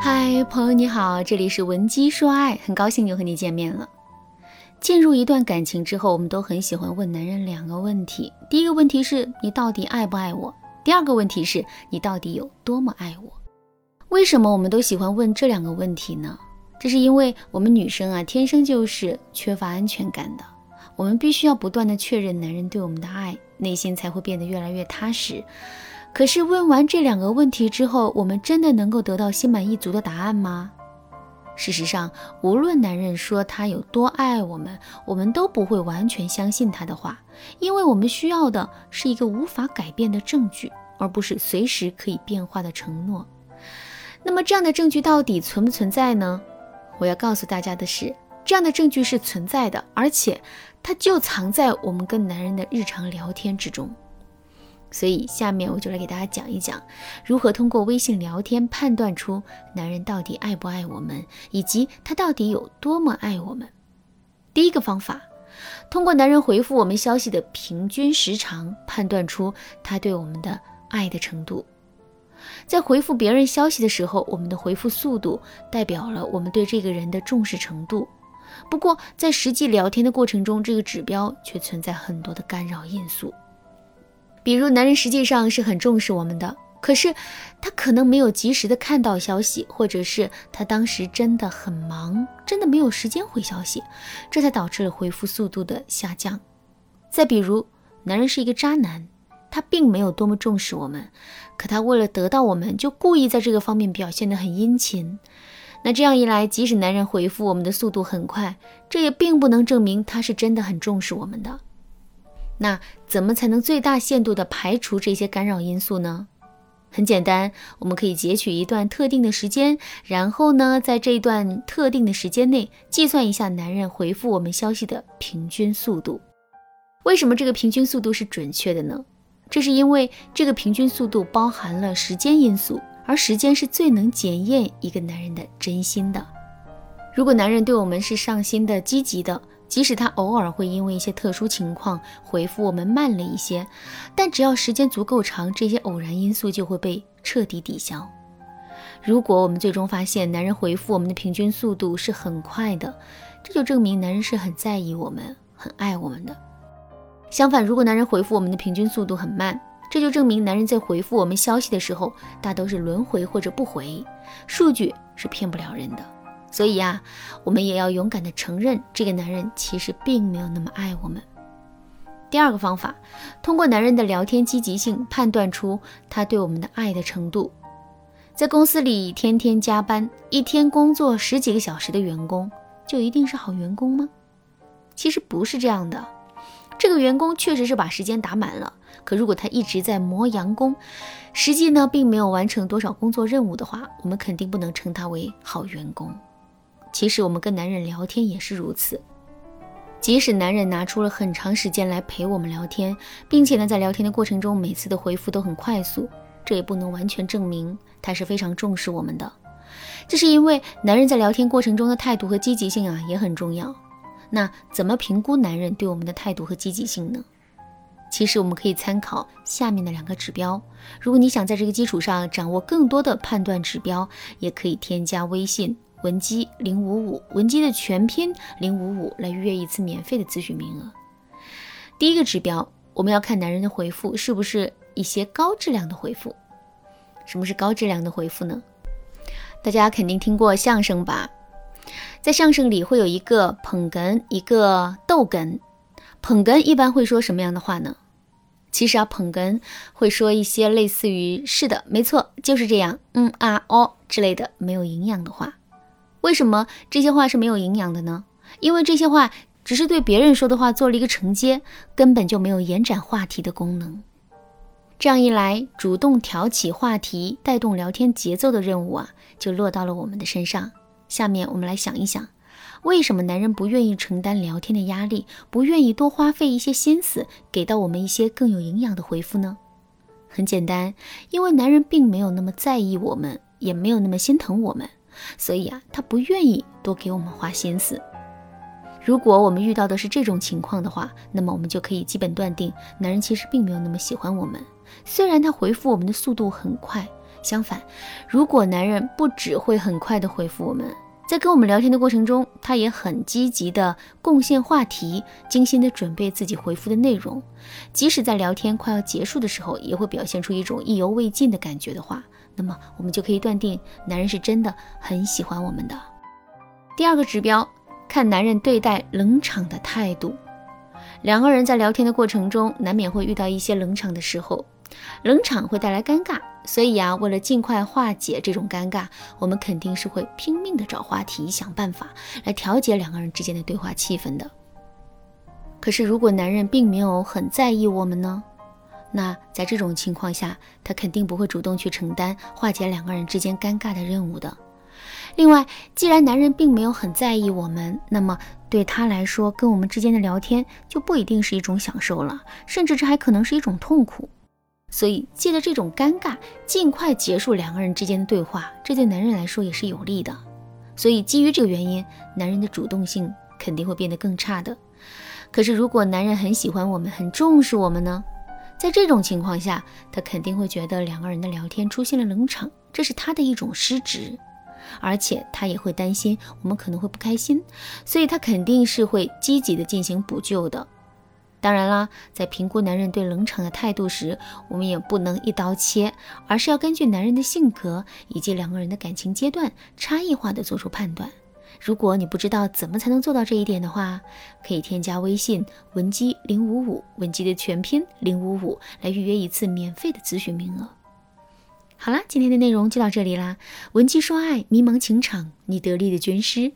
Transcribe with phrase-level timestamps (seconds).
[0.00, 3.88] 嗨，朋友你好，这里是文姬说爱，很高兴又和你见面了。
[4.80, 10.54] 进入一段感情之后，我们都很喜欢问男人两个问题：第一个问题是你到底爱不爱我？
[10.84, 13.32] 第二个问题是你到底有多么爱我？
[14.10, 16.38] 为什么我们都喜欢问这两个问题呢？
[16.78, 20.44] 这是因为我们女生啊，天生就是缺乏安全感的，
[20.94, 25.42] 我们必须要不断的确认男人对我们的爱，内心才会变得越来越踏实。
[26.18, 30.72] 可是问完这两个问题之后，我们真的能够得到心满意足的答案吗？
[31.54, 32.10] 事实上，
[32.42, 34.76] 无论男人说他有多爱我们，
[35.06, 37.20] 我们都不会完全相信他的话，
[37.60, 43.24] 因为我们需要的是一个无法改变的证据，而不是随时可以变化的承诺。
[44.24, 46.40] 那么，这样的证据到底存不存在呢？
[46.98, 48.12] 我要告诉大家的是，
[48.44, 50.40] 这样的证据是存在的，而且
[50.82, 53.88] 它就藏在我们跟男人的日常聊天之中。
[54.90, 56.82] 所以，下面我就来给大家讲一讲，
[57.24, 59.42] 如何通过微信聊天判断出
[59.74, 63.68] 男人到底爱不爱我们，以及他到底有多么爱我们。
[64.54, 65.20] 第一个方法，
[65.90, 71.64] 通过男人回复我们消息的平均时长，判断出他对我们的爱的程度。
[72.66, 78.08] 在回复别人消息的时候，我们的回复速度代表了我们对这个人的重视程度。
[78.70, 83.34] 不过，在实际聊天的过程中，这个指标却存在很多的干扰因素。
[84.48, 87.14] 比如，男人实际上是很重视我们的，可是
[87.60, 93.82] 他可能没有及时的看到消息，或者是他当时真的很忙，真的没有时间回消息，
[94.30, 96.40] 这才导致了回复速度的下降。
[97.10, 97.66] 再比如，
[98.04, 99.06] 男人是一个渣男，
[99.50, 101.10] 他并没有多么重视我们，
[101.58, 105.18] 可他为了得到我们，就故意在这个方面表现得很殷勤。
[105.84, 108.56] 那这样一来，即使男人回复我们的速度很快，
[108.88, 111.60] 这也并不能证明他是真的很重视我们的。
[112.58, 116.28] 那怎么才能最大限度地排除这些干扰因素呢？
[116.90, 126.20] 很简单，我们可以截取一段特定的时间，然后呢，在这一段特定的时间内计算一下男人回复我们消息的平均速度。
[127.04, 129.04] 为什么这个平均速度是准确的呢？
[129.50, 136.26] 这是因为这个平均速度包含了时间因素，而时间是最能检验一个男人的真心的。
[137.14, 143.66] 如果男人对我们是上心的、积极的，即使他偶尔会因为一些特殊情况回复我们慢了一些，
[144.14, 148.08] 但只要时间足够长，这些偶然因素就会被彻底抵消。
[149.04, 152.92] 如果我们最终发现男人回复我们的平均速度是很快的，
[153.44, 156.36] 这就证明男人是很在意我们、很爱我们的。
[157.30, 164.04] 相反，如果男人回复我们的平均速度很慢，这就证明男人在回复我们消息的时候大都是轮回或者不回，
[164.46, 166.17] 数据是骗不了人的。
[166.50, 167.02] 所以呀，
[167.44, 171.22] 我们也要勇敢地承认，这个男人其实并没有那么爱我们。
[172.30, 172.94] 第二个方法，
[173.42, 175.78] 通过男人的聊天积极性判断出
[176.10, 177.50] 他对我们的爱的程度。
[178.34, 182.50] 在公司里天天加班，一天工作十几个小时的员工，
[182.86, 184.08] 就一定是好员工吗？
[184.94, 186.04] 其实不是这样的。
[186.78, 188.72] 这个员工确实是把时间打满了，
[189.04, 190.76] 可如果他一直在磨洋工，
[191.32, 196.14] 实际呢并没有完成多少工作任务的话，我们肯定不能称他为好员工。
[196.92, 199.00] 其实我们跟男人聊天也是如此，
[200.00, 202.96] 即使男人拿出了很长时间来陪我们聊天，
[203.28, 206.08] 并且呢在聊天的过程中每次的回复都很快速，
[206.44, 209.30] 这也不能完全证明他是非常重视我们的。
[210.08, 213.74] 这是因为男人在聊天过程中的态度和积极性啊也很重要。
[214.30, 217.22] 那怎么评估男人对我们的态度和积极性呢？
[218.10, 220.60] 其实我们可以参考下面的两个指标。
[220.98, 225.76] 如果你想在这个基础上掌握更多的判断指标，也可以添加微信。
[226.02, 230.90] 文姬零五五，文姬的全拼零五五，来预约一次免费的咨询名额。
[231.98, 236.34] 第一个指标，我们要看男人的回复是不是一些高质量的回复。
[237.26, 238.62] 什么是高质量的回复呢？
[239.62, 241.28] 大家肯定听过相声吧？
[242.22, 245.58] 在相声里会有一个捧哏，一个逗哏。
[246.22, 247.96] 捧哏一般会说什么样的话呢？
[248.70, 249.60] 其实啊，捧哏
[249.92, 255.54] 会说一些类似于“是的，没错，就是这样”，“嗯啊哦”之类的没有营养的话。
[256.28, 258.24] 为什么这些话是没有营养的呢？
[258.60, 259.30] 因为这些话
[259.64, 261.62] 只是对别人说的话做了一个承接，
[261.94, 264.02] 根本就没有延展话题的功能。
[264.98, 269.08] 这样一来，主动挑起话题、带动聊天节奏的任务啊，
[269.38, 270.70] 就落到了我们的身上。
[271.08, 272.28] 下面我们来想一想，
[272.82, 279.56] 为什么男人不愿意承担聊天的压力，不愿意多花费一些心思，给到我们一些更有营养的回复呢？
[280.28, 280.92] 很简单，
[281.30, 284.86] 因为男人并没有那么在意我们，也没有那么心疼我们。
[285.36, 288.00] 所以啊，他不愿意多给我们花心思。
[289.04, 294.60] 如果我们遇到的是这种情况的话，那么我们就可以基本断定，男人其实并没有那么喜欢我们。
[295.04, 297.06] 虽然他回复我们的速度很快，
[297.42, 297.80] 相反，
[298.28, 300.86] 如果男人不只会很快的回复我们，
[301.28, 307.42] 在跟我们聊天的过程中，他也很积极的贡献话题，精心的准备自己回复的内容，
[307.92, 312.24] 即使在聊天快要结束的时候，也会表现出一种意犹未尽的感觉的话，
[312.56, 315.94] 那么我们就可以断定，男人是真的很喜欢我们的。
[316.96, 317.68] 第二个指标，
[318.08, 320.34] 看男人对待冷场的态度。
[321.20, 324.64] 两个人在聊天的过程中，难免会遇到一些冷场的时候，
[325.24, 329.06] 冷场会带来尴尬，所以啊，为了尽快化解这种尴尬，
[329.38, 332.08] 我们肯定是会拼命的找话题，想办法
[332.44, 334.48] 来调节两个人之间的对话气氛的。
[335.80, 338.42] 可是，如果男人并没有很在意我们呢？
[339.10, 340.54] 那在这种情况下，
[340.84, 344.54] 他肯定不会主动去承担化解两个人之间尴尬的任务的。
[345.36, 345.64] 另外，
[345.94, 348.38] 既然男人并没有很在意我们，那么
[348.68, 354.28] 对他来说，跟我们之间的聊天就不一定是一种享受了，甚至这还可能是一种痛苦。
[354.90, 356.36] 所以，借着这种尴尬，
[356.66, 360.36] 尽快结束两个人之间的对话，这对男人来说也是有利的。
[360.96, 362.04] 所以，基于这个原因，
[362.36, 364.76] 男人的主动性肯定会变得更差的。
[365.52, 368.24] 可是，如果男人很喜欢我们，很重视我们呢？
[368.78, 374.38] 在这种情况下，他肯定会觉得两个人的聊天出现了冷场，这是他的一种失职。
[375.00, 377.62] 而且他也会担心我们可能会不开心，
[378.04, 380.86] 所以他肯定是会积极的进行补救的。
[381.60, 384.38] 当然啦，在评估男人对冷场的态度时，
[384.68, 386.12] 我们也不能一刀切，
[386.46, 391.30] 而是要根据男人的性格以及两个人的感情阶段差异化的做出判断。
[391.80, 394.20] 如果你不知道怎么才能做到这一点的话，
[394.66, 395.64] 可以添加微信
[395.94, 400.88] 文姬零五五，文姬的全拼零五五，来预约一次免费的咨询名额。
[401.96, 403.56] 好啦，今天的内容就到这里啦。
[403.92, 406.72] 文姬说爱，迷茫情场，你得力的军师。